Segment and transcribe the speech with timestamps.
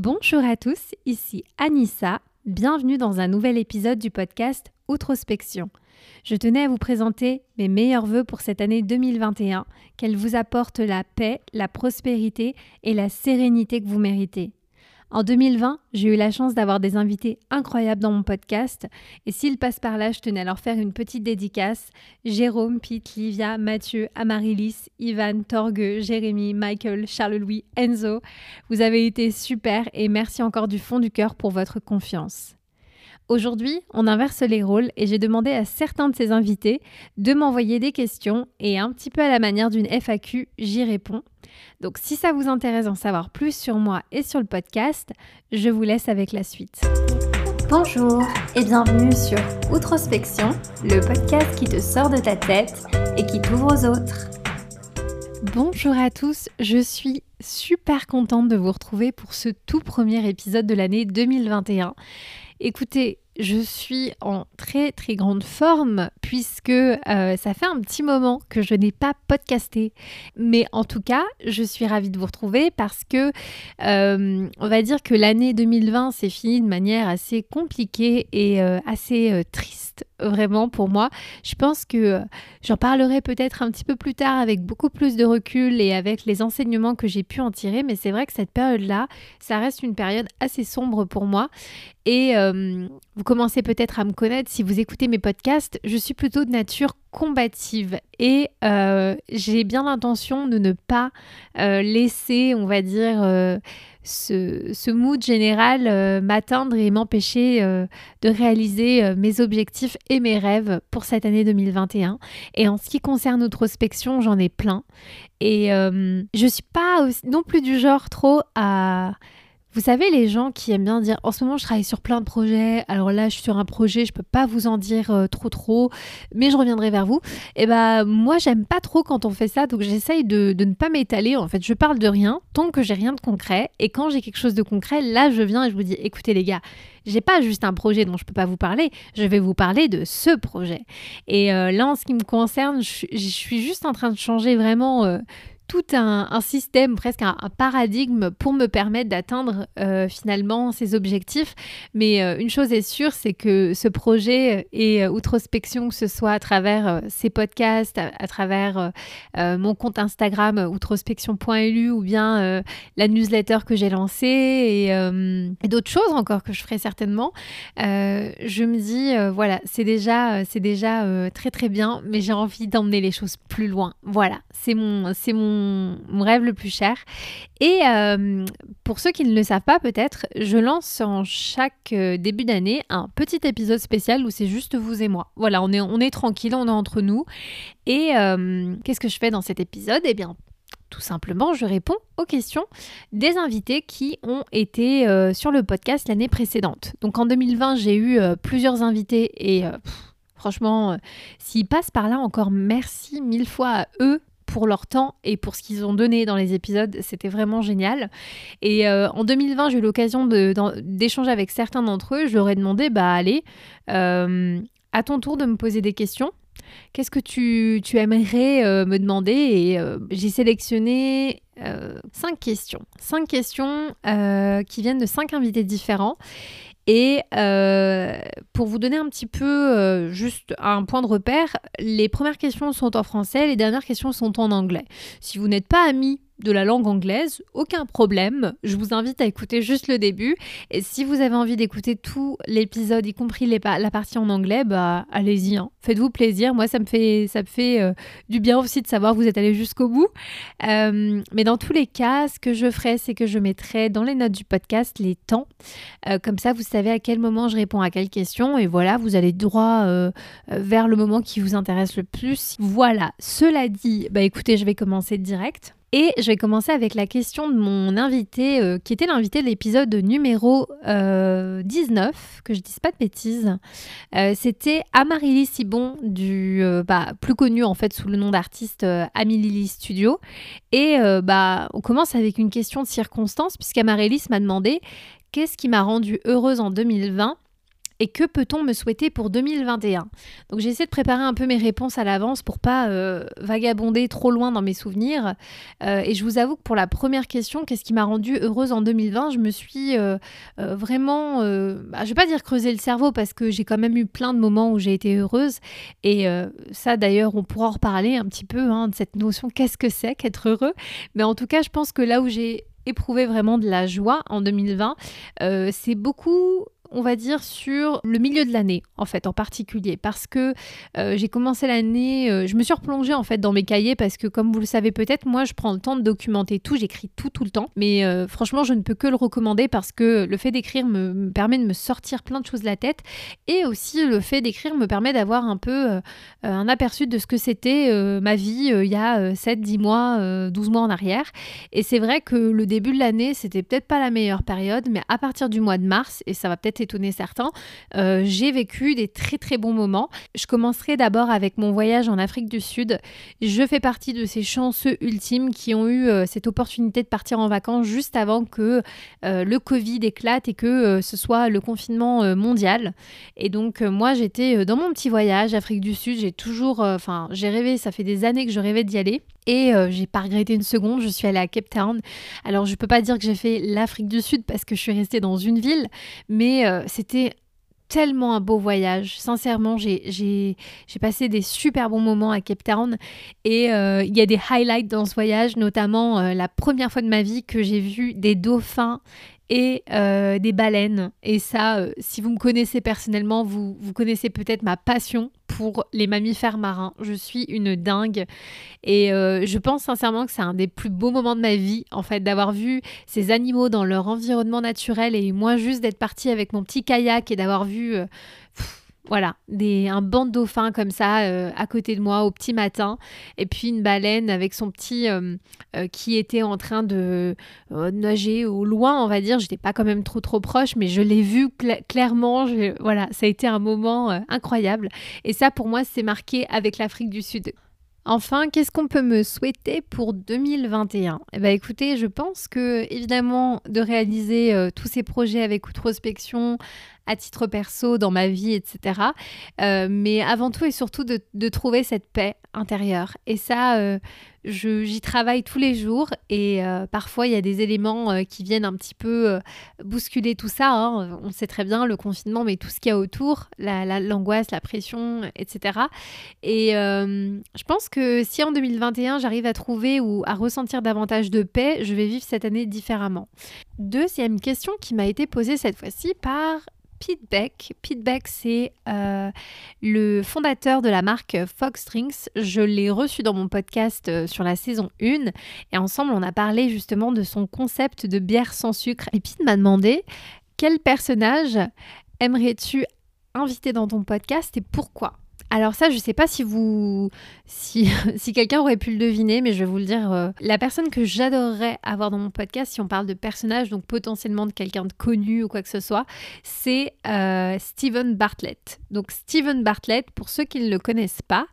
[0.00, 2.20] Bonjour à tous, ici Anissa.
[2.46, 5.70] Bienvenue dans un nouvel épisode du podcast Outrospection.
[6.22, 9.66] Je tenais à vous présenter mes meilleurs voeux pour cette année 2021,
[9.96, 14.52] qu'elle vous apporte la paix, la prospérité et la sérénité que vous méritez.
[15.10, 18.86] En 2020, j'ai eu la chance d'avoir des invités incroyables dans mon podcast
[19.24, 21.88] et s'ils passent par là, je tenais à leur faire une petite dédicace.
[22.26, 28.20] Jérôme, Pete, Livia, Mathieu, Amarilis, Ivan, Torgue, Jérémy, Michael, Charles-Louis, Enzo.
[28.68, 32.57] Vous avez été super et merci encore du fond du cœur pour votre confiance.
[33.28, 36.80] Aujourd'hui, on inverse les rôles et j'ai demandé à certains de ces invités
[37.18, 41.20] de m'envoyer des questions et un petit peu à la manière d'une FAQ, j'y réponds.
[41.82, 45.10] Donc si ça vous intéresse d'en savoir plus sur moi et sur le podcast,
[45.52, 46.80] je vous laisse avec la suite.
[47.68, 48.22] Bonjour
[48.56, 49.38] et bienvenue sur
[49.70, 52.86] Outrospection, le podcast qui te sort de ta tête
[53.18, 54.30] et qui t'ouvre aux autres.
[55.54, 60.66] Bonjour à tous, je suis super contente de vous retrouver pour ce tout premier épisode
[60.66, 61.94] de l'année 2021.
[62.60, 68.40] Écoutez, je suis en très très grande forme puisque euh, ça fait un petit moment
[68.48, 69.92] que je n'ai pas podcasté.
[70.36, 73.30] Mais en tout cas, je suis ravie de vous retrouver parce que
[73.84, 78.80] euh, on va dire que l'année 2020 s'est finie de manière assez compliquée et euh,
[78.86, 81.10] assez triste vraiment pour moi.
[81.44, 82.20] Je pense que
[82.62, 86.24] j'en parlerai peut-être un petit peu plus tard avec beaucoup plus de recul et avec
[86.24, 87.82] les enseignements que j'ai pu en tirer.
[87.82, 89.08] Mais c'est vrai que cette période-là,
[89.40, 91.48] ça reste une période assez sombre pour moi.
[92.06, 92.34] Et
[93.16, 96.50] vous commencez peut-être à me connaître si vous écoutez mes podcasts, je suis plutôt de
[96.50, 101.10] nature combative et euh, j'ai bien l'intention de ne pas
[101.58, 103.58] euh, laisser, on va dire, euh,
[104.08, 111.04] ce, ce, mood général m'atteindre et m'empêcher de réaliser mes objectifs et mes rêves pour
[111.04, 112.18] cette année 2021.
[112.54, 114.84] Et en ce qui concerne l'introspection, j'en ai plein.
[115.40, 119.12] Et je suis pas non plus du genre trop à
[119.72, 122.20] vous savez, les gens qui aiment bien dire en ce moment je travaille sur plein
[122.20, 125.10] de projets, alors là je suis sur un projet, je peux pas vous en dire
[125.10, 125.90] euh, trop trop,
[126.34, 127.20] mais je reviendrai vers vous.
[127.54, 130.72] Et eh ben moi j'aime pas trop quand on fait ça, donc j'essaye de, ne
[130.72, 131.36] pas m'étaler.
[131.36, 133.70] En fait, je parle de rien tant que j'ai rien de concret.
[133.78, 136.32] Et quand j'ai quelque chose de concret, là je viens et je vous dis écoutez
[136.32, 136.62] les gars,
[137.04, 139.88] j'ai pas juste un projet dont je peux pas vous parler, je vais vous parler
[139.88, 140.84] de ce projet.
[141.26, 144.56] Et euh, là en ce qui me concerne, je, suis juste en train de changer
[144.56, 145.04] vraiment.
[145.04, 145.18] Euh,
[145.68, 151.54] tout un, système, presque un, paradigme pour me permettre d'atteindre euh, finalement ces objectifs.
[151.92, 156.06] Mais euh, une chose est sûre, c'est que ce projet et euh, outrospection, que ce
[156.06, 158.92] soit à travers ces podcasts, à, travers
[159.36, 162.62] mon compte Instagram outrospection.lu ou bien
[162.96, 167.32] la newsletter que j'ai lancée et, et d'autres choses encore que je ferai certainement,
[167.76, 173.00] je me dis, voilà, c'est déjà, c'est déjà très très bien, mais j'ai envie d'emmener
[173.00, 173.94] les choses plus loin.
[174.02, 176.96] Voilà, c'est mon, c'est mon mon, rêve le plus cher.
[177.60, 178.44] Et euh,
[178.84, 182.82] pour ceux qui ne le savent pas peut-être, je lance en chaque euh, début d'année
[182.88, 185.30] un petit épisode spécial où c'est juste vous et moi.
[185.36, 187.24] Voilà, on est, on est tranquille, on est entre nous.
[187.86, 190.02] Et euh, qu'est-ce que je fais dans cet épisode?
[190.04, 190.36] Eh bien,
[190.90, 192.64] tout simplement, je réponds aux questions
[193.12, 195.04] des invités qui ont été
[195.34, 196.94] sur le podcast l'année précédente.
[197.02, 199.64] Donc en 2020, j'ai eu plusieurs invités et
[200.34, 200.96] franchement,
[201.38, 205.54] s'ils passent par là, encore merci mille fois à eux pour leur temps et pour
[205.54, 206.96] ce qu'ils ont donné dans les épisodes.
[207.02, 208.10] C'était vraiment génial.
[208.62, 212.26] Et euh, en 2020, j'ai eu l'occasion d'échanger avec certains d'entre eux.
[212.26, 213.44] Je leur ai demandé, bah allez,
[213.90, 214.58] euh,
[214.92, 216.32] à ton tour de me poser des questions.
[216.92, 219.32] Qu'est-ce que tu, aimerais euh, me demander?
[219.32, 219.78] Et
[220.10, 221.42] j'ai sélectionné
[222.12, 222.82] cinq questions.
[222.98, 223.88] Cinq questions
[224.66, 226.16] qui viennent de cinq invités différents.
[226.90, 228.18] Et euh,
[228.54, 232.72] pour vous donner un petit peu euh, juste un point de repère, les premières questions
[232.72, 234.86] sont en français, les dernières questions sont en anglais.
[235.20, 238.54] Si vous n'êtes pas amis de la langue anglaise, aucun problème.
[238.62, 240.36] Je vous invite à écouter juste le début.
[240.70, 245.06] Et si vous avez envie d'écouter tout l'épisode, y compris la partie en anglais, bah
[245.10, 245.56] allez-y.
[245.56, 245.70] Hein.
[245.82, 246.54] Faites-vous plaisir.
[246.54, 247.92] Moi, ça me fait, ça me fait euh,
[248.28, 250.08] du bien aussi de savoir que vous êtes allé jusqu'au bout.
[250.66, 254.04] Euh, mais dans tous les cas, ce que je ferai, c'est que je mettrai dans
[254.04, 255.46] les notes du podcast les temps.
[256.08, 258.58] Euh, comme ça, vous savez à quel moment je réponds à quelle question.
[258.58, 259.86] Et voilà, vous allez droit
[260.48, 262.56] vers le moment qui vous intéresse le plus.
[262.58, 263.12] Voilà.
[263.18, 265.74] Cela dit, bah écoutez, je vais commencer direct.
[265.92, 269.46] Et je vais commencer avec la question de mon invité, euh, qui était l'invité de
[269.46, 272.12] l'épisode numéro 19, euh,
[272.44, 273.56] que je dise pas de bêtises.
[274.14, 279.68] Euh, c'était Amaryllis Sibon, du, bah, plus connu en fait sous le nom d'artiste Amélie
[279.68, 280.20] Studio.
[280.72, 284.80] Et bah, on commence avec une question de circonstance, puisqu'Amaryllis m'a demandé
[285.32, 287.36] qu'est-ce qui m'a rendue heureuse en 2020
[288.00, 290.08] et que peut-on me souhaiter pour 2021
[290.50, 294.08] Donc j'ai essayé de préparer un peu mes réponses à l'avance pour pas euh, vagabonder
[294.08, 295.34] trop loin dans mes souvenirs.
[295.82, 298.72] Euh, et je vous avoue que pour la première question, qu'est-ce qui m'a rendue heureuse
[298.72, 299.96] en 2020 Je me suis
[300.56, 304.06] vraiment, bah, je vais pas dire creuser le cerveau parce que j'ai quand même eu
[304.06, 305.58] plein de moments où j'ai été heureuse.
[306.04, 306.26] Et
[306.72, 309.88] ça d'ailleurs, on pourra en reparler un petit peu hein, de cette notion qu'est-ce que
[309.88, 310.72] c'est qu'être heureux?
[311.14, 314.22] Mais en tout cas, je pense que là où j'ai éprouvé vraiment de la joie
[314.28, 314.96] en 2020,
[315.42, 319.96] euh, c'est beaucoup on va dire, sur le milieu de l'année, en fait, en particulier.
[319.96, 320.54] Parce que
[320.96, 324.16] euh, j'ai commencé l'année, euh, je me suis replongée, en fait, dans mes cahiers, parce
[324.16, 327.10] que, comme vous le savez peut-être, moi, je prends le temps de documenter tout, j'écris
[327.14, 327.70] tout, tout le temps.
[327.76, 331.30] Mais euh, franchement, je ne peux que le recommander parce que le fait d'écrire me,
[331.30, 333.00] permet de me sortir plein de choses de la tête.
[333.46, 336.00] Et aussi, le fait d'écrire me permet d'avoir un peu
[336.42, 337.90] un aperçu de ce que c'était
[338.20, 341.24] ma vie il y a 7, 10 mois, 12 mois en arrière.
[341.72, 345.02] Et c'est vrai que le début de l'année, c'était peut-être pas la meilleure période, mais
[345.08, 347.50] à partir du mois de mars, et ça va peut-être étonner certains,
[347.94, 350.08] euh, j'ai vécu des très très bons moments.
[350.34, 352.98] Je commencerai d'abord avec mon voyage en Afrique du Sud.
[353.40, 357.38] Je fais partie de ces chanceux ultimes qui ont eu euh, cette opportunité de partir
[357.38, 358.82] en vacances juste avant que
[359.24, 362.94] euh, le Covid éclate et que ce soit le confinement mondial.
[363.36, 366.18] Et donc moi j'étais dans mon petit voyage Afrique du Sud.
[366.18, 369.22] J'ai toujours, enfin j'ai rêvé, ça fait des années que je rêvais d'y aller.
[369.48, 372.00] Et j'ai pas regretté une seconde, je suis allée à Cape Town.
[372.44, 374.92] Alors je peux pas dire que j'ai fait l'Afrique du Sud parce que je suis
[374.92, 375.88] restée dans une ville,
[376.28, 377.32] mais c'était
[377.88, 379.18] tellement un beau voyage.
[379.18, 380.56] Sincèrement, j'ai
[381.00, 382.96] passé des super bons moments à Cape Town
[383.44, 387.02] et euh, il y a des highlights dans ce voyage, notamment euh, la première fois
[387.02, 389.00] de ma vie que j'ai vu des dauphins
[389.48, 391.10] et euh, des baleines.
[391.22, 396.06] Et ça, si vous me connaissez personnellement, vous, vous connaissez peut-être ma passion pour les
[396.06, 396.94] mammifères marins.
[397.00, 398.26] Je suis une dingue
[398.84, 401.84] et euh, je pense sincèrement que c'est un des plus beaux moments de ma vie,
[401.90, 406.30] en fait, d'avoir vu ces animaux dans leur environnement naturel et moi juste d'être partie
[406.30, 407.96] avec mon petit kayak et d'avoir vu...
[409.08, 412.98] Voilà, un banc de dauphins comme ça euh, à côté de moi au petit matin.
[413.38, 415.36] Et puis une baleine avec son petit euh,
[415.76, 417.34] euh, qui était en train de
[417.70, 419.38] nager au loin, on va dire.
[419.38, 421.48] J'étais pas quand même trop trop proche, mais je l'ai vu
[421.88, 422.46] clairement.
[422.80, 424.88] voilà, ça a été un moment incroyable.
[425.24, 427.52] Et ça, pour moi, c'est marqué avec l'Afrique du Sud.
[428.04, 433.60] Enfin, qu'est-ce qu'on peut me souhaiter pour 2021 Eh bien, écoutez, je pense que évidemment
[433.68, 436.56] de réaliser tous ces projets avec Outrospection,
[437.08, 439.00] à titre perso, dans ma vie, etc.
[439.60, 443.16] Euh, mais avant tout et surtout de, trouver cette paix intérieure.
[443.26, 443.98] Et ça, euh,
[444.44, 448.66] j'y travaille tous les jours et euh, parfois il y a des éléments qui viennent
[448.66, 449.38] un petit peu
[449.82, 450.70] bousculer tout ça.
[450.70, 451.18] Hein.
[451.22, 454.56] On sait très bien le confinement, mais tout ce qu'il y a autour, l'angoisse, la,
[454.56, 455.80] la, pression, etc.
[456.42, 461.42] Et je pense que si en 2021 j'arrive à trouver ou à ressentir davantage de
[461.42, 463.28] paix, je vais vivre cette année différemment.
[463.78, 466.60] Deuxième question qui m'a été posée cette fois-ci par
[466.98, 467.74] Pete Beck.
[467.82, 469.30] Pete Beck, c'est euh,
[469.82, 472.28] le fondateur de la marque Fox Drinks.
[472.36, 475.30] Je l'ai reçu dans mon podcast euh, sur la saison 1
[475.72, 479.08] et ensemble, on a parlé justement de son concept de bière sans sucre.
[479.12, 480.04] Et Pete m'a demandé
[480.56, 481.58] quel personnage
[482.20, 482.84] aimerais-tu
[483.34, 485.18] inviter dans ton podcast et pourquoi?
[485.50, 487.10] Alors ça, je ne sais pas si vous,
[487.46, 487.88] si,
[488.34, 490.12] quelqu'un aurait pu le deviner, mais je vais vous le dire.
[490.12, 493.84] Euh, la personne que j'adorerais avoir dans mon podcast, si on parle de personnage, donc
[493.84, 496.04] potentiellement de quelqu'un de connu ou quoi que ce soit,
[496.42, 498.80] c'est euh, Steven Bartlett.
[498.90, 501.46] Donc Steven Bartlett, pour ceux qui ne le connaissent pas,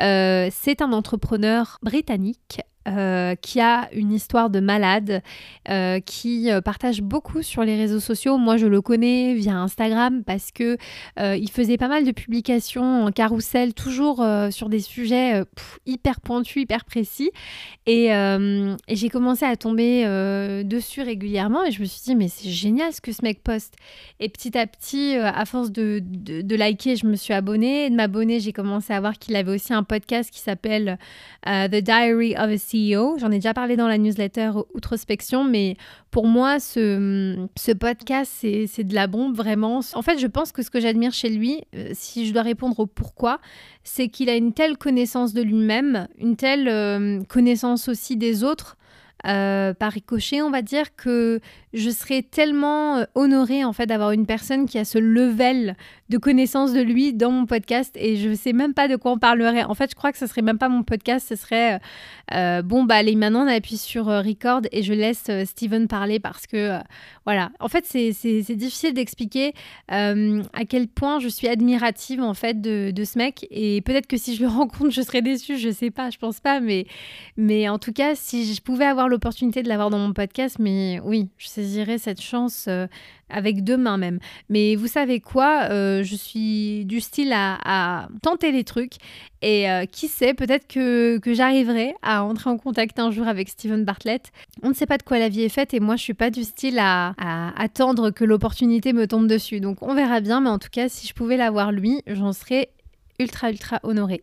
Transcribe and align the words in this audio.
euh, 0.00 0.48
c'est 0.52 0.82
un 0.82 0.92
entrepreneur 0.92 1.78
britannique 1.82 2.60
euh, 2.96 3.34
qui 3.34 3.60
a 3.60 3.88
une 3.92 4.12
histoire 4.12 4.50
de 4.50 4.60
malade, 4.60 5.22
euh, 5.68 6.00
qui 6.00 6.50
euh, 6.50 6.60
partage 6.60 7.02
beaucoup 7.02 7.42
sur 7.42 7.62
les 7.62 7.76
réseaux 7.76 8.00
sociaux. 8.00 8.38
Moi, 8.38 8.56
je 8.56 8.66
le 8.66 8.80
connais 8.80 9.34
via 9.34 9.56
Instagram 9.56 10.22
parce 10.24 10.50
que 10.52 10.76
il 11.18 11.50
faisait 11.50 11.76
pas 11.76 11.88
mal 11.88 12.04
de 12.04 12.12
publications 12.12 13.04
en 13.04 13.10
carrousel, 13.10 13.74
toujours 13.74 14.24
sur 14.50 14.68
des 14.68 14.80
sujets 14.80 15.42
hyper 15.86 16.20
pointus, 16.20 16.62
hyper 16.62 16.84
précis. 16.84 17.30
Et, 17.86 18.06
et 18.06 18.96
j'ai 18.96 19.08
commencé 19.08 19.44
à 19.44 19.56
tomber 19.56 20.04
dessus 20.64 21.02
régulièrement 21.02 21.64
et 21.64 21.70
je 21.70 21.80
me 21.80 21.84
suis 21.84 22.02
dit, 22.02 22.14
mais 22.14 22.28
c'est 22.28 22.48
génial 22.48 22.92
ce 22.92 23.00
que 23.00 23.12
ce 23.12 23.22
mec 23.22 23.42
poste. 23.42 23.74
Et 24.20 24.28
petit 24.28 24.56
à 24.56 24.66
petit, 24.66 25.16
à 25.16 25.44
force 25.44 25.72
de, 25.72 26.00
de, 26.02 26.56
liker, 26.56 26.96
je 26.96 27.06
me 27.06 27.16
suis 27.16 27.34
abonnée. 27.34 27.90
de 27.90 27.94
m'abonner, 27.94 28.40
j'ai 28.40 28.52
commencé 28.52 28.92
à 28.92 29.00
voir 29.00 29.18
qu'il 29.18 29.36
avait 29.36 29.52
aussi 29.52 29.72
un 29.72 29.82
podcast 29.82 30.30
qui 30.30 30.40
s'appelle 30.40 30.98
The 31.44 31.82
Diary 31.82 32.34
of 32.36 32.50
a 32.50 32.58
Sea 32.58 32.77
J'en 33.18 33.30
ai 33.30 33.36
déjà 33.36 33.54
parlé 33.54 33.76
dans 33.76 33.88
la 33.88 33.98
newsletter 33.98 34.52
Outrospection, 34.74 35.44
mais 35.44 35.76
pour 36.10 36.26
moi, 36.26 36.60
ce, 36.60 37.46
ce 37.56 37.72
podcast, 37.72 38.32
c'est 38.40 38.84
de 38.84 38.94
la 38.94 39.06
bombe, 39.06 39.36
vraiment. 39.36 39.80
En 39.94 40.02
fait, 40.02 40.18
je 40.18 40.26
pense 40.26 40.52
que 40.52 40.62
ce 40.62 40.70
que 40.70 40.80
j'admire 40.80 41.12
chez 41.12 41.28
lui, 41.28 41.60
euh, 41.74 41.90
si 41.92 42.26
je 42.26 42.32
dois 42.32 42.42
répondre 42.42 42.78
au 42.80 42.86
pourquoi, 42.86 43.40
c'est 43.84 44.08
qu'il 44.08 44.30
a 44.30 44.36
une 44.36 44.52
telle 44.52 44.78
connaissance 44.78 45.34
de 45.34 45.42
lui-même, 45.42 46.08
une 46.18 46.36
telle 46.36 46.68
euh, 46.68 47.20
connaissance 47.28 47.88
aussi 47.88 48.16
des 48.16 48.44
autres, 48.44 48.77
euh, 49.26 49.74
par 49.74 49.92
ricochet, 49.92 50.42
on 50.42 50.50
va 50.50 50.62
dire 50.62 50.94
que 50.96 51.40
je 51.72 51.90
serais 51.90 52.22
tellement 52.22 53.04
honorée 53.14 53.64
en 53.64 53.72
fait 53.72 53.86
d'avoir 53.86 54.12
une 54.12 54.26
personne 54.26 54.66
qui 54.66 54.78
a 54.78 54.84
ce 54.84 54.98
level 54.98 55.76
de 56.08 56.16
connaissance 56.16 56.72
de 56.72 56.80
lui 56.80 57.12
dans 57.12 57.30
mon 57.30 57.44
podcast 57.44 57.94
et 57.98 58.16
je 58.16 58.32
sais 58.32 58.54
même 58.54 58.72
pas 58.72 58.88
de 58.88 58.96
quoi 58.96 59.12
on 59.12 59.18
parlerait. 59.18 59.64
En 59.64 59.74
fait, 59.74 59.90
je 59.90 59.94
crois 59.94 60.10
que 60.10 60.18
ce 60.18 60.26
serait 60.26 60.42
même 60.42 60.56
pas 60.56 60.70
mon 60.70 60.82
podcast, 60.82 61.26
ce 61.28 61.36
serait 61.36 61.74
euh, 61.74 61.78
euh, 62.34 62.62
bon 62.62 62.84
bah 62.84 62.96
allez 62.96 63.14
maintenant 63.14 63.44
on 63.44 63.48
appuie 63.48 63.76
sur 63.76 64.08
euh, 64.08 64.22
record 64.22 64.62
et 64.72 64.82
je 64.82 64.94
laisse 64.94 65.30
Steven 65.44 65.86
parler 65.86 66.18
parce 66.18 66.46
que 66.46 66.78
voilà. 67.26 67.50
En 67.60 67.68
fait, 67.68 67.84
c'est 67.84 68.56
difficile 68.56 68.94
d'expliquer 68.94 69.52
à 69.88 70.64
quel 70.66 70.88
point 70.88 71.18
je 71.20 71.28
suis 71.28 71.48
admirative 71.48 72.22
en 72.22 72.34
fait 72.34 72.60
de, 72.60 72.90
de 72.90 73.04
ce 73.04 73.18
mec 73.18 73.46
et 73.50 73.82
peut-être 73.82 74.06
que 74.06 74.16
si 74.16 74.34
je 74.34 74.42
le 74.42 74.48
rencontre, 74.58 74.90
je 74.90 75.02
serais 75.02 75.22
déçue, 75.22 75.58
je 75.58 75.70
sais 75.70 75.90
pas, 75.90 76.08
je 76.08 76.16
pense 76.16 76.40
pas, 76.40 76.60
mais 76.60 76.86
mais 77.36 77.68
en 77.68 77.78
tout 77.78 77.92
cas, 77.92 78.14
si 78.14 78.54
je 78.54 78.62
pouvais 78.62 78.86
avoir 78.86 79.07
l'opportunité 79.08 79.62
de 79.62 79.68
l'avoir 79.68 79.90
dans 79.90 79.98
mon 79.98 80.12
podcast, 80.12 80.56
mais 80.58 81.00
oui, 81.04 81.28
je 81.36 81.48
saisirai 81.48 81.98
cette 81.98 82.20
chance 82.20 82.66
euh, 82.68 82.86
avec 83.28 83.64
deux 83.64 83.76
mains 83.76 83.98
même. 83.98 84.18
Mais 84.48 84.76
vous 84.76 84.86
savez 84.86 85.20
quoi 85.20 85.68
euh, 85.70 86.02
Je 86.02 86.14
suis 86.14 86.84
du 86.84 87.00
style 87.00 87.32
à, 87.34 88.08
tenter 88.22 88.52
les 88.52 88.64
trucs 88.64 88.94
et 89.42 89.70
euh, 89.70 89.84
qui 89.86 90.08
sait, 90.08 90.34
peut-être 90.34 90.66
que, 90.66 91.20
j'arriverai 91.26 91.94
à 92.02 92.24
entrer 92.24 92.50
en 92.50 92.58
contact 92.58 92.98
un 92.98 93.10
jour 93.10 93.26
avec 93.28 93.48
Steven 93.48 93.84
Bartlett. 93.84 94.32
On 94.62 94.70
ne 94.70 94.74
sait 94.74 94.86
pas 94.86 94.98
de 94.98 95.02
quoi 95.02 95.18
la 95.18 95.28
vie 95.28 95.42
est 95.42 95.48
faite 95.48 95.74
et 95.74 95.80
moi 95.80 95.96
je 95.96 96.02
suis 96.02 96.14
pas 96.14 96.30
du 96.30 96.44
style 96.44 96.78
à, 96.78 97.14
attendre 97.56 98.10
que 98.10 98.24
l'opportunité 98.24 98.92
me 98.92 99.06
tombe 99.06 99.26
dessus. 99.26 99.60
Donc 99.60 99.82
on 99.82 99.94
verra 99.94 100.20
bien, 100.20 100.40
mais 100.40 100.50
en 100.50 100.58
tout 100.58 100.70
cas 100.70 100.88
si 100.88 101.06
je 101.06 101.14
pouvais 101.14 101.36
l'avoir 101.36 101.72
lui, 101.72 102.02
j'en 102.06 102.32
serais 102.32 102.70
ultra 103.18 103.50
ultra 103.50 103.80
honorée. 103.82 104.22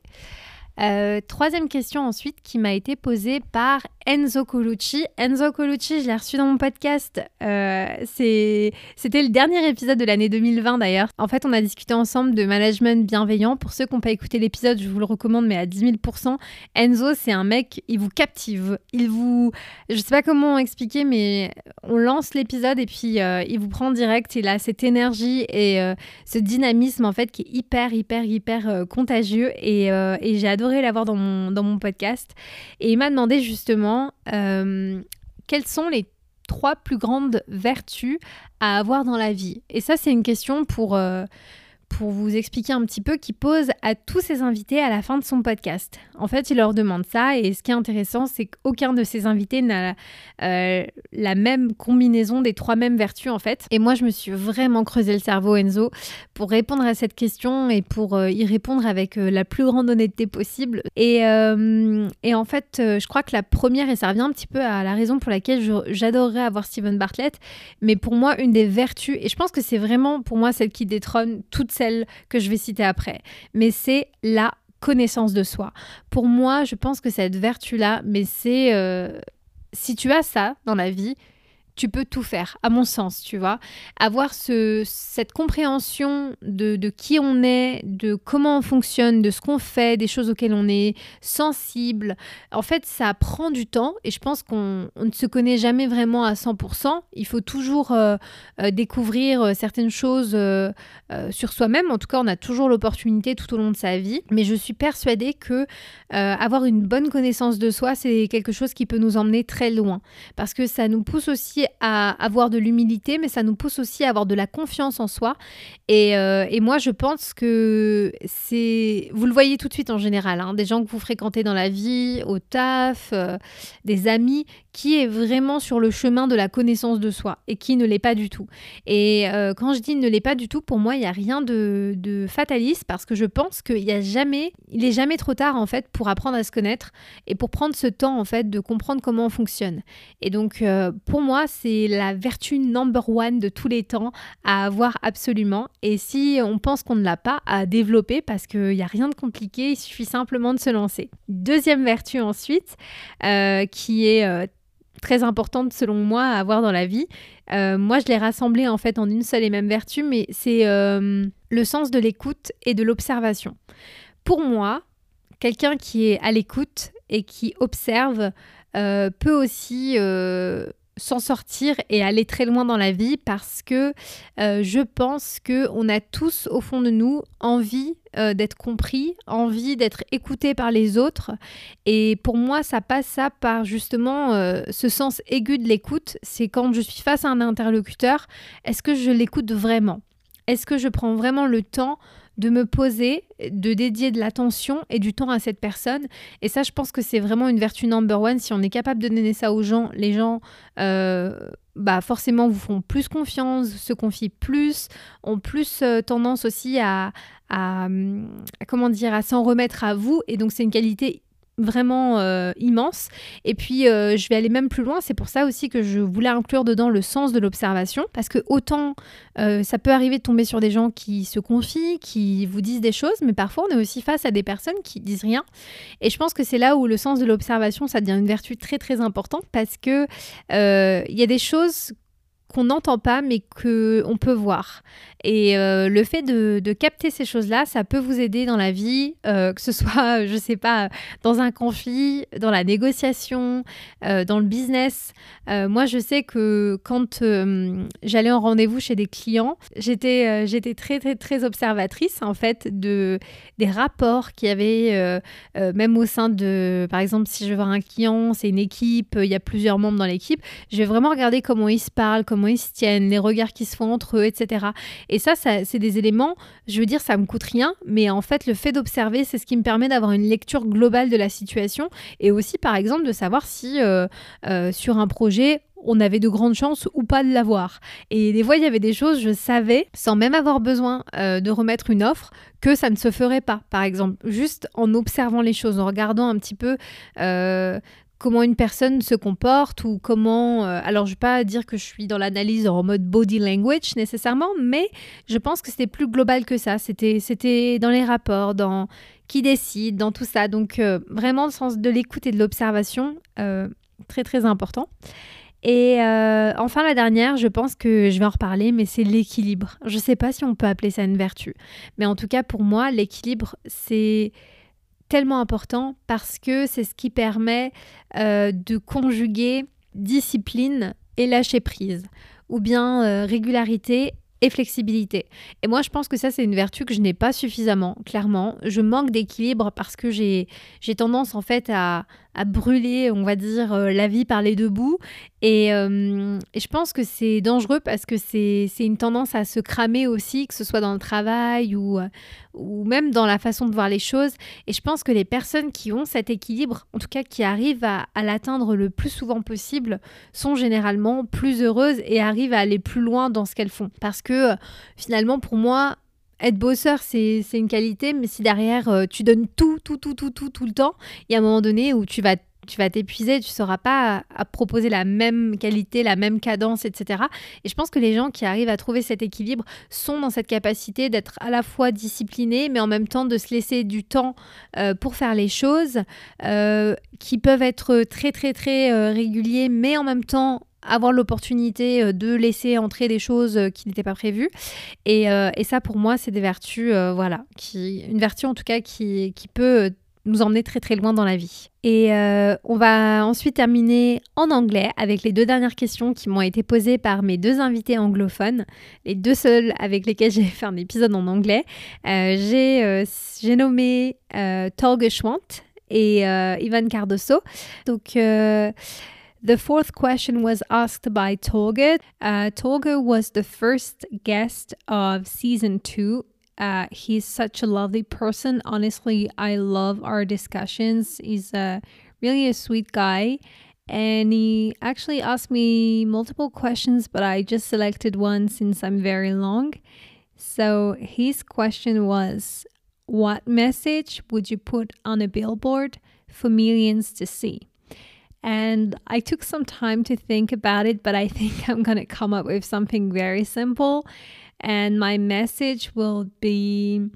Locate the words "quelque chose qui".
108.29-108.85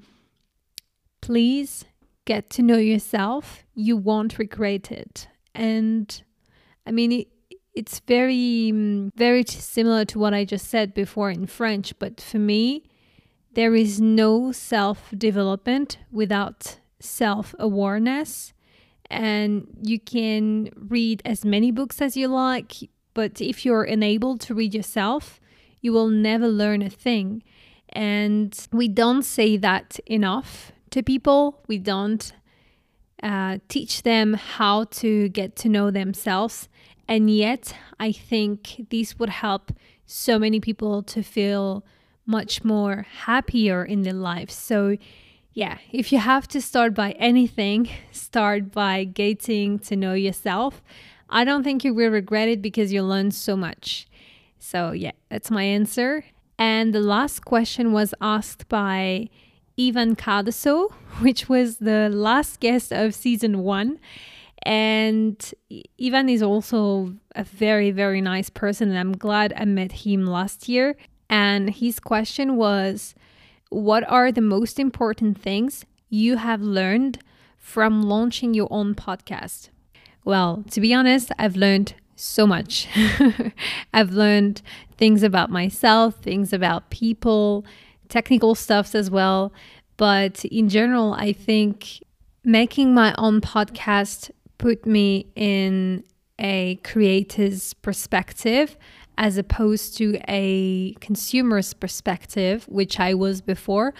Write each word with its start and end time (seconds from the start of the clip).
please 1.20 1.84
get 2.24 2.50
to 2.50 2.62
know 2.62 2.78
yourself. 2.78 3.64
You 3.74 3.96
won't 3.96 4.38
regret 4.38 4.90
it. 4.90 5.28
And 5.54 6.22
I 6.84 6.90
mean, 6.90 7.12
it, 7.12 7.28
it's 7.74 8.00
very, 8.00 8.72
mm, 8.74 9.10
very 9.14 9.44
similar 9.44 10.04
to 10.06 10.18
what 10.18 10.34
I 10.34 10.44
just 10.44 10.66
said 10.66 10.92
before 10.92 11.30
in 11.30 11.46
French, 11.46 11.96
but 12.00 12.20
for 12.20 12.38
me, 12.38 12.82
there 13.52 13.76
is 13.76 14.00
no 14.00 14.50
self 14.50 15.12
development 15.16 15.98
without 16.10 16.80
self 16.98 17.54
awareness 17.58 18.52
and 19.10 19.66
you 19.82 19.98
can 19.98 20.70
read 20.76 21.20
as 21.24 21.44
many 21.44 21.70
books 21.70 22.00
as 22.00 22.16
you 22.16 22.28
like. 22.28 22.74
But 23.12 23.40
if 23.40 23.64
you're 23.64 23.82
unable 23.82 24.38
to 24.38 24.54
read 24.54 24.72
yourself, 24.74 25.40
you 25.80 25.92
will 25.92 26.08
never 26.08 26.46
learn 26.46 26.82
a 26.82 26.90
thing. 26.90 27.42
And 27.88 28.56
we 28.72 28.86
don't 28.86 29.24
say 29.24 29.56
that 29.56 29.98
enough 30.06 30.72
to 30.90 31.02
people. 31.02 31.60
We 31.66 31.78
don't 31.78 32.32
uh, 33.22 33.58
teach 33.68 34.04
them 34.04 34.34
how 34.34 34.84
to 34.84 35.28
get 35.30 35.56
to 35.56 35.68
know 35.68 35.90
themselves. 35.90 36.68
And 37.08 37.28
yet, 37.28 37.74
I 37.98 38.12
think 38.12 38.86
this 38.90 39.18
would 39.18 39.30
help 39.30 39.72
so 40.06 40.38
many 40.38 40.60
people 40.60 41.02
to 41.02 41.22
feel 41.22 41.84
much 42.24 42.62
more 42.62 43.06
happier 43.24 43.84
in 43.84 44.02
their 44.02 44.14
lives. 44.14 44.54
So, 44.54 44.96
yeah, 45.52 45.78
if 45.92 46.12
you 46.12 46.18
have 46.18 46.46
to 46.48 46.60
start 46.60 46.94
by 46.94 47.12
anything, 47.12 47.88
start 48.12 48.72
by 48.72 49.04
getting 49.04 49.78
to 49.80 49.96
know 49.96 50.14
yourself. 50.14 50.82
I 51.28 51.44
don't 51.44 51.62
think 51.62 51.84
you 51.84 51.94
will 51.94 52.10
regret 52.10 52.48
it 52.48 52.60
because 52.60 52.92
you 52.92 53.02
learned 53.02 53.34
so 53.34 53.56
much. 53.56 54.06
So, 54.58 54.92
yeah, 54.92 55.12
that's 55.28 55.50
my 55.50 55.62
answer. 55.62 56.24
And 56.58 56.92
the 56.92 57.00
last 57.00 57.44
question 57.44 57.92
was 57.92 58.14
asked 58.20 58.68
by 58.68 59.28
Ivan 59.78 60.14
Cardoso, 60.16 60.92
which 61.20 61.48
was 61.48 61.78
the 61.78 62.08
last 62.10 62.60
guest 62.60 62.92
of 62.92 63.14
season 63.14 63.60
one. 63.60 63.98
And 64.62 65.54
Ivan 66.00 66.28
is 66.28 66.42
also 66.42 67.14
a 67.34 67.44
very, 67.44 67.90
very 67.92 68.20
nice 68.20 68.50
person, 68.50 68.90
and 68.90 68.98
I'm 68.98 69.16
glad 69.16 69.54
I 69.56 69.64
met 69.64 69.92
him 69.92 70.26
last 70.26 70.68
year. 70.68 70.96
And 71.30 71.70
his 71.70 71.98
question 71.98 72.56
was 72.56 73.14
what 73.70 74.08
are 74.10 74.30
the 74.30 74.40
most 74.40 74.78
important 74.78 75.40
things 75.40 75.84
you 76.08 76.36
have 76.36 76.60
learned 76.60 77.20
from 77.56 78.02
launching 78.02 78.52
your 78.52 78.68
own 78.70 78.94
podcast? 78.94 79.70
Well, 80.24 80.64
to 80.70 80.80
be 80.80 80.92
honest, 80.92 81.30
I've 81.38 81.56
learned 81.56 81.94
so 82.16 82.46
much. 82.46 82.88
I've 83.94 84.10
learned 84.10 84.60
things 84.98 85.22
about 85.22 85.50
myself, 85.50 86.16
things 86.16 86.52
about 86.52 86.90
people, 86.90 87.64
technical 88.08 88.54
stuffs 88.54 88.94
as 88.94 89.10
well. 89.10 89.52
But 89.96 90.44
in 90.46 90.68
general, 90.68 91.14
I 91.14 91.32
think 91.32 92.02
making 92.44 92.92
my 92.92 93.14
own 93.16 93.40
podcast 93.40 94.30
put 94.58 94.84
me 94.84 95.26
in 95.34 96.04
a 96.38 96.76
creator's 96.82 97.74
perspective 97.74 98.76
as 99.20 99.36
opposed 99.36 99.98
to 99.98 100.18
a 100.28 100.94
consumer's 100.94 101.74
perspective, 101.74 102.64
which 102.68 102.98
I 102.98 103.12
was 103.12 103.42
before. 103.42 103.92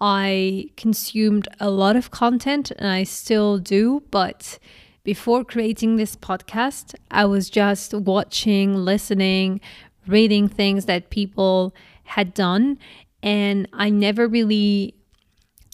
I 0.00 0.70
consumed 0.76 1.48
a 1.58 1.68
lot 1.68 1.96
of 1.96 2.12
content 2.12 2.70
and 2.78 2.86
I 2.86 3.02
still 3.02 3.58
do, 3.58 4.04
but 4.12 4.60
before 5.02 5.44
creating 5.44 5.96
this 5.96 6.14
podcast, 6.14 6.94
I 7.10 7.24
was 7.24 7.50
just 7.50 7.92
watching, 7.92 8.76
listening, 8.76 9.60
reading 10.06 10.46
things 10.46 10.84
that 10.84 11.10
people 11.10 11.74
had 12.04 12.32
done. 12.32 12.78
And 13.24 13.68
I 13.72 13.90
never 13.90 14.28
really 14.28 14.94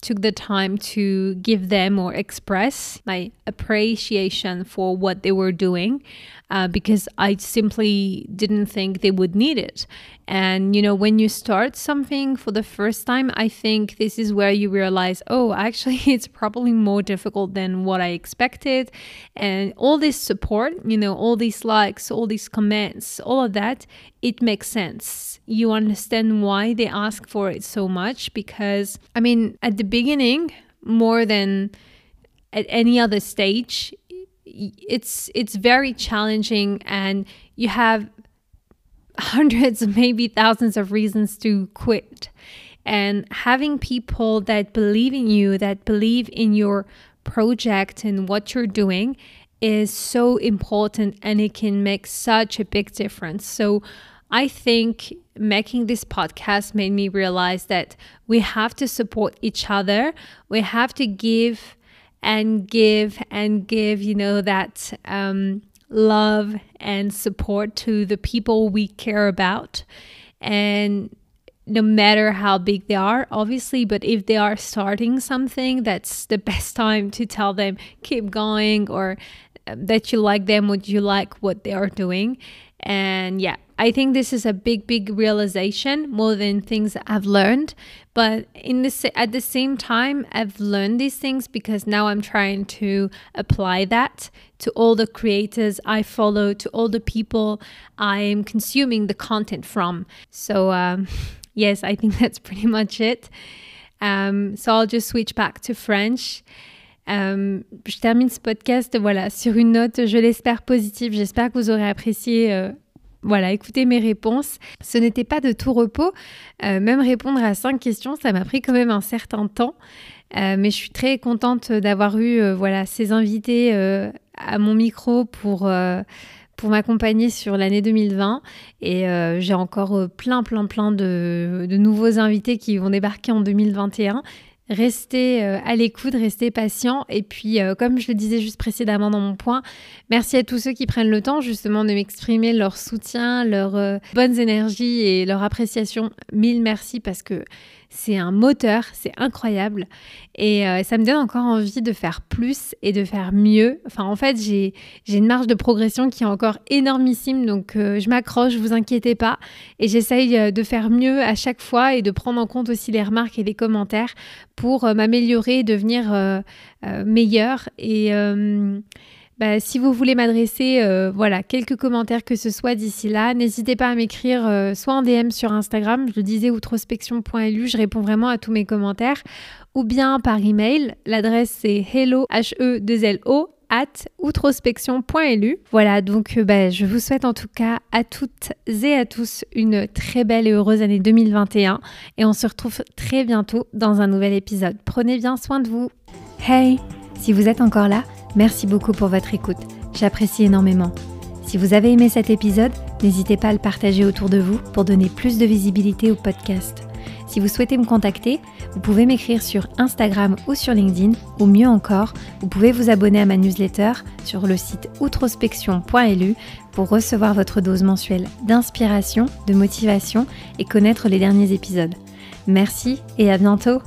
took 0.01 0.23
the 0.23 0.31
time 0.31 0.77
to 0.77 1.35
give 1.35 1.69
them 1.69 1.99
or 1.99 2.15
express 2.15 2.99
my 3.05 3.31
appreciation 3.45 4.63
for 4.63 4.97
what 4.97 5.21
they 5.21 5.31
were 5.31 5.51
doing 5.51 6.03
uh, 6.49 6.67
because 6.67 7.09
I 7.17 7.35
simply 7.37 8.27
didn't 8.33 8.67
think 8.67 9.01
they 9.01 9.11
would 9.11 9.35
need 9.35 9.57
it. 9.57 9.85
And, 10.29 10.75
you 10.75 10.81
know, 10.81 10.95
when 10.95 11.19
you 11.19 11.29
start 11.29 11.75
something 11.75 12.35
for 12.35 12.51
the 12.51 12.63
first 12.63 13.05
time, 13.05 13.31
I 13.35 13.47
think 13.49 13.97
this 13.97 14.17
is 14.19 14.33
where 14.33 14.51
you 14.51 14.69
realize, 14.69 15.21
oh, 15.27 15.53
actually, 15.53 15.95
it's 16.05 16.27
probably 16.27 16.71
more 16.71 17.01
difficult 17.01 17.53
than 17.53 17.85
what 17.85 18.01
I 18.01 18.07
expected. 18.07 18.91
And 19.35 19.73
all 19.77 19.97
this 19.97 20.19
support, 20.19 20.73
you 20.85 20.97
know, 20.97 21.13
all 21.13 21.35
these 21.35 21.63
likes, 21.65 22.11
all 22.11 22.27
these 22.27 22.47
comments, 22.49 23.19
all 23.19 23.43
of 23.43 23.53
that, 23.53 23.85
it 24.21 24.41
makes 24.41 24.67
sense. 24.67 25.39
You 25.45 25.71
understand 25.71 26.43
why 26.43 26.73
they 26.73 26.87
ask 26.87 27.27
for 27.27 27.49
it 27.49 27.63
so 27.63 27.87
much 27.87 28.33
because, 28.33 28.99
I 29.15 29.19
mean, 29.19 29.57
at 29.61 29.77
the 29.77 29.83
beginning, 29.83 30.51
more 30.83 31.25
than 31.25 31.71
at 32.53 32.65
any 32.69 32.99
other 32.99 33.19
stage, 33.19 33.93
it's 34.47 35.29
it's 35.35 35.55
very 35.55 35.93
challenging 35.93 36.81
and 36.85 37.25
you 37.55 37.67
have 37.67 38.09
hundreds 39.19 39.85
maybe 39.95 40.27
thousands 40.27 40.77
of 40.77 40.91
reasons 40.91 41.37
to 41.37 41.67
quit 41.73 42.29
and 42.85 43.25
having 43.31 43.77
people 43.77 44.39
that 44.41 44.73
believe 44.73 45.13
in 45.13 45.27
you 45.27 45.57
that 45.57 45.83
believe 45.85 46.29
in 46.31 46.53
your 46.53 46.85
project 47.23 48.03
and 48.03 48.29
what 48.29 48.53
you're 48.53 48.67
doing 48.67 49.17
is 49.59 49.91
so 49.91 50.37
important 50.37 51.17
and 51.21 51.41
it 51.41 51.53
can 51.53 51.83
make 51.83 52.07
such 52.07 52.59
a 52.59 52.65
big 52.65 52.91
difference 52.91 53.45
so 53.45 53.81
I 54.29 54.47
think 54.47 55.13
making 55.37 55.85
this 55.85 56.03
podcast 56.03 56.75
made 56.75 56.91
me 56.91 57.07
realize 57.07 57.67
that 57.67 57.95
we 58.27 58.39
have 58.39 58.75
to 58.75 58.87
support 58.87 59.37
each 59.41 59.69
other. 59.69 60.13
We 60.49 60.61
have 60.61 60.93
to 60.95 61.07
give 61.07 61.76
and 62.21 62.67
give 62.67 63.21
and 63.31 63.67
give, 63.67 64.01
you 64.01 64.15
know, 64.15 64.41
that 64.41 64.99
um, 65.05 65.61
love 65.89 66.55
and 66.79 67.13
support 67.13 67.75
to 67.75 68.05
the 68.05 68.17
people 68.17 68.69
we 68.69 68.87
care 68.87 69.27
about. 69.27 69.83
And 70.41 71.15
no 71.65 71.81
matter 71.81 72.31
how 72.31 72.57
big 72.57 72.87
they 72.87 72.95
are, 72.95 73.27
obviously, 73.31 73.85
but 73.85 74.03
if 74.03 74.25
they 74.25 74.37
are 74.37 74.55
starting 74.55 75.19
something, 75.19 75.83
that's 75.83 76.25
the 76.25 76.37
best 76.51 76.75
time 76.75 77.11
to 77.11 77.25
tell 77.25 77.53
them, 77.53 77.77
keep 78.03 78.29
going, 78.29 78.89
or 78.89 79.17
um, 79.67 79.85
that 79.85 80.11
you 80.11 80.19
like 80.19 80.45
them, 80.45 80.67
would 80.67 80.87
you 80.87 81.01
like 81.01 81.35
what 81.35 81.63
they 81.63 81.73
are 81.73 81.89
doing. 81.89 82.37
And 82.79 83.41
yeah, 83.41 83.57
I 83.79 83.91
think 83.91 84.13
this 84.13 84.33
is 84.33 84.45
a 84.45 84.53
big, 84.53 84.87
big 84.87 85.09
realization 85.09 86.09
more 86.09 86.35
than 86.35 86.61
things 86.61 86.97
I've 87.05 87.25
learned. 87.25 87.75
But 88.15 88.47
in 88.55 88.81
the 88.81 89.11
at 89.15 89.31
the 89.31 89.41
same 89.41 89.77
time, 89.77 90.25
I've 90.31 90.59
learned 90.59 90.99
these 90.99 91.17
things 91.17 91.47
because 91.47 91.85
now 91.85 92.07
I'm 92.07 92.21
trying 92.21 92.65
to 92.65 93.11
apply 93.35 93.85
that 93.85 94.31
to 94.59 94.71
all 94.71 94.95
the 94.95 95.05
creators 95.05 95.79
I 95.85 96.01
follow, 96.01 96.53
to 96.53 96.69
all 96.69 96.89
the 96.89 96.99
people 96.99 97.61
I 97.99 98.21
am 98.21 98.43
consuming 98.43 99.05
the 99.05 99.13
content 99.13 99.65
from. 99.65 100.07
So 100.31 100.71
um, 100.71 101.07
yes, 101.53 101.83
I 101.83 101.93
think 101.95 102.17
that's 102.19 102.39
pretty 102.39 102.65
much 102.65 102.99
it. 102.99 103.29
Um, 104.01 104.57
so 104.57 104.73
I'll 104.73 104.87
just 104.87 105.07
switch 105.07 105.35
back 105.35 105.59
to 105.61 105.75
French. 105.75 106.43
Um, 107.07 107.63
je 107.85 107.99
termine 107.99 108.29
ce 108.29 108.39
podcast 108.39 108.97
voilà, 108.99 109.29
sur 109.29 109.55
une 109.55 109.71
note, 109.71 110.05
je 110.07 110.17
l'espère, 110.17 110.63
positive. 110.63 111.13
J'espère 111.13 111.51
que 111.51 111.57
vous 111.57 111.69
aurez 111.69 111.87
apprécié 111.87 112.51
euh, 112.51 112.71
voilà, 113.23 113.51
écoutez 113.51 113.85
mes 113.85 113.99
réponses. 113.99 114.57
Ce 114.81 114.97
n'était 114.97 115.23
pas 115.23 115.39
de 115.39 115.51
tout 115.51 115.73
repos. 115.73 116.11
Euh, 116.63 116.79
même 116.79 116.99
répondre 116.99 117.43
à 117.43 117.53
cinq 117.55 117.79
questions, 117.79 118.15
ça 118.15 118.31
m'a 118.31 118.45
pris 118.45 118.61
quand 118.61 118.73
même 118.73 118.91
un 118.91 119.01
certain 119.01 119.47
temps. 119.47 119.75
Euh, 120.35 120.55
mais 120.57 120.71
je 120.71 120.75
suis 120.75 120.89
très 120.89 121.19
contente 121.19 121.71
d'avoir 121.71 122.17
eu 122.17 122.41
euh, 122.41 122.55
voilà, 122.55 122.85
ces 122.85 123.11
invités 123.11 123.73
à 124.37 124.59
mon 124.59 124.75
micro 124.75 125.25
pour, 125.25 125.69
pour 126.57 126.69
m'accompagner 126.69 127.29
sur 127.29 127.57
l'année 127.57 127.81
2020. 127.81 128.41
Et 128.81 129.05
j'ai 129.39 129.53
encore 129.53 130.07
plein, 130.15 130.43
plein, 130.43 130.65
plein 130.65 130.91
de, 130.91 131.65
de, 131.67 131.77
nouveaux 131.77 132.19
invités 132.19 132.57
qui 132.57 132.77
vont 132.77 132.91
débarquer 132.91 133.31
en 133.31 133.41
2021 133.41 134.21
restez 134.69 135.43
euh, 135.43 135.59
à 135.65 135.75
l'écoute, 135.75 136.13
restez 136.13 136.51
patient. 136.51 137.05
Et 137.09 137.23
puis, 137.23 137.61
euh, 137.61 137.75
comme 137.75 137.99
je 137.99 138.07
le 138.09 138.13
disais 138.13 138.39
juste 138.39 138.57
précédemment 138.57 139.09
dans 139.09 139.19
mon 139.19 139.35
point, 139.35 139.61
merci 140.09 140.37
à 140.37 140.43
tous 140.43 140.59
ceux 140.59 140.73
qui 140.73 140.85
prennent 140.85 141.09
le 141.09 141.21
temps 141.21 141.41
justement 141.41 141.85
de 141.85 141.93
m'exprimer 141.93 142.53
leur 142.53 142.77
soutien, 142.77 143.45
leurs 143.45 143.75
euh, 143.75 143.97
bonnes 144.13 144.39
énergies 144.39 145.01
et 145.01 145.25
leur 145.25 145.43
appréciation. 145.43 146.11
Mille 146.33 146.61
merci 146.61 146.99
parce 146.99 147.23
que 147.23 147.45
c'est 147.89 148.17
un 148.17 148.31
moteur, 148.31 148.83
c'est 148.93 149.11
incroyable. 149.17 149.87
Et 150.35 150.67
euh, 150.67 150.83
ça 150.83 150.97
me 150.97 151.05
donne 151.05 151.17
encore 151.17 151.45
envie 151.45 151.81
de 151.81 151.93
faire 151.93 152.21
plus 152.21 152.75
et 152.81 152.91
de 152.91 153.03
faire 153.05 153.31
mieux. 153.31 153.79
Enfin, 153.85 154.03
en 154.03 154.15
fait, 154.15 154.37
j'ai 154.37 154.73
une 155.07 155.27
marge 155.27 155.47
de 155.47 155.53
progression 155.53 156.09
qui 156.09 156.23
est 156.23 156.27
encore 156.27 156.57
énormissime. 156.69 157.45
Donc, 157.45 157.75
euh, 157.75 157.99
je 157.99 158.09
m'accroche, 158.09 158.55
vous 158.55 158.73
inquiétez 158.73 159.15
pas. 159.15 159.39
Et 159.79 159.87
j'essaye 159.87 160.37
euh, 160.37 160.51
de 160.51 160.63
faire 160.63 160.89
mieux 160.89 161.21
à 161.21 161.35
chaque 161.35 161.61
fois 161.61 161.95
et 161.95 162.01
de 162.01 162.11
prendre 162.11 162.41
en 162.41 162.47
compte 162.47 162.69
aussi 162.69 162.91
les 162.91 163.03
remarques 163.03 163.39
et 163.39 163.43
les 163.43 163.55
commentaires 163.55 164.13
pour 164.55 164.83
m'améliorer, 164.93 165.63
devenir 165.63 166.43
meilleure. 167.05 167.69
Et 167.77 168.11
bah, 169.39 169.59
si 169.59 169.77
vous 169.77 169.93
voulez 169.93 170.15
m'adresser 170.15 170.81
euh, 170.81 171.11
voilà, 171.13 171.43
quelques 171.43 171.75
commentaires 171.75 172.23
que 172.23 172.35
ce 172.35 172.49
soit 172.49 172.73
d'ici 172.73 173.07
là, 173.07 173.33
n'hésitez 173.35 173.75
pas 173.75 173.89
à 173.89 173.95
m'écrire 173.95 174.47
euh, 174.47 174.73
soit 174.73 174.95
en 174.95 175.03
DM 175.03 175.29
sur 175.29 175.51
Instagram, 175.51 176.07
je 176.09 176.13
le 176.15 176.23
disais 176.23 176.49
outrospection.lu, 176.49 177.67
je 177.67 177.77
réponds 177.77 178.01
vraiment 178.01 178.29
à 178.29 178.37
tous 178.39 178.51
mes 178.51 178.65
commentaires, 178.65 179.21
ou 179.75 179.83
bien 179.83 180.19
par 180.19 180.39
email. 180.43 180.95
L'adresse 181.05 181.55
c'est 181.61 181.85
hello, 181.93 182.25
h 182.31 182.53
e 182.59 182.79
2 182.79 183.03
l 183.03 183.19
o 183.25 183.49
at 183.69 184.07
outrospection.lu. 184.19 185.57
Voilà, 185.71 186.01
donc 186.01 186.37
euh, 186.37 186.43
bah, 186.43 186.71
je 186.71 186.85
vous 186.85 186.99
souhaite 186.99 187.25
en 187.25 187.33
tout 187.33 187.49
cas 187.53 187.77
à 187.91 188.03
toutes 188.03 188.53
et 188.65 188.93
à 188.93 189.05
tous 189.05 189.45
une 189.53 189.87
très 189.87 190.23
belle 190.23 190.47
et 190.47 190.51
heureuse 190.51 190.81
année 190.81 190.99
2021 190.99 191.79
et 192.17 192.25
on 192.25 192.33
se 192.33 192.47
retrouve 192.47 192.81
très 192.95 193.23
bientôt 193.23 193.67
dans 193.73 194.01
un 194.01 194.07
nouvel 194.07 194.33
épisode. 194.33 194.77
Prenez 194.83 195.17
bien 195.17 195.37
soin 195.37 195.59
de 195.59 195.69
vous. 195.69 195.89
Hey, 196.47 196.79
si 197.19 197.33
vous 197.33 197.47
êtes 197.47 197.61
encore 197.61 197.87
là, 197.87 198.03
Merci 198.37 198.67
beaucoup 198.67 198.91
pour 198.91 199.07
votre 199.07 199.33
écoute, 199.33 199.57
j'apprécie 199.95 200.43
énormément. 200.43 200.91
Si 201.43 201.57
vous 201.57 201.73
avez 201.73 201.91
aimé 201.91 202.07
cet 202.07 202.29
épisode, 202.29 202.71
n'hésitez 203.01 203.35
pas 203.35 203.47
à 203.47 203.53
le 203.53 203.57
partager 203.57 204.05
autour 204.05 204.29
de 204.29 204.37
vous 204.37 204.59
pour 204.73 204.85
donner 204.85 205.09
plus 205.09 205.39
de 205.39 205.45
visibilité 205.45 206.11
au 206.11 206.15
podcast. 206.15 206.87
Si 207.25 207.39
vous 207.39 207.47
souhaitez 207.47 207.79
me 207.79 207.83
contacter, 207.85 208.39
vous 208.73 208.79
pouvez 208.79 209.07
m'écrire 209.07 209.41
sur 209.41 209.67
Instagram 209.79 210.35
ou 210.45 210.53
sur 210.53 210.75
LinkedIn, 210.75 211.13
ou 211.39 211.47
mieux 211.47 211.67
encore, 211.67 212.13
vous 212.41 212.47
pouvez 212.47 212.71
vous 212.71 212.91
abonner 212.91 213.19
à 213.21 213.25
ma 213.25 213.37
newsletter 213.37 213.93
sur 214.23 214.45
le 214.45 214.55
site 214.55 214.87
outrospection.lu 214.99 216.35
pour 216.73 216.89
recevoir 216.89 217.33
votre 217.33 217.59
dose 217.59 217.81
mensuelle 217.81 218.27
d'inspiration, 218.43 219.25
de 219.47 219.55
motivation 219.55 220.27
et 220.59 220.65
connaître 220.65 221.09
les 221.09 221.17
derniers 221.17 221.53
épisodes. 221.53 221.95
Merci 222.45 223.01
et 223.17 223.31
à 223.31 223.39
bientôt 223.39 223.81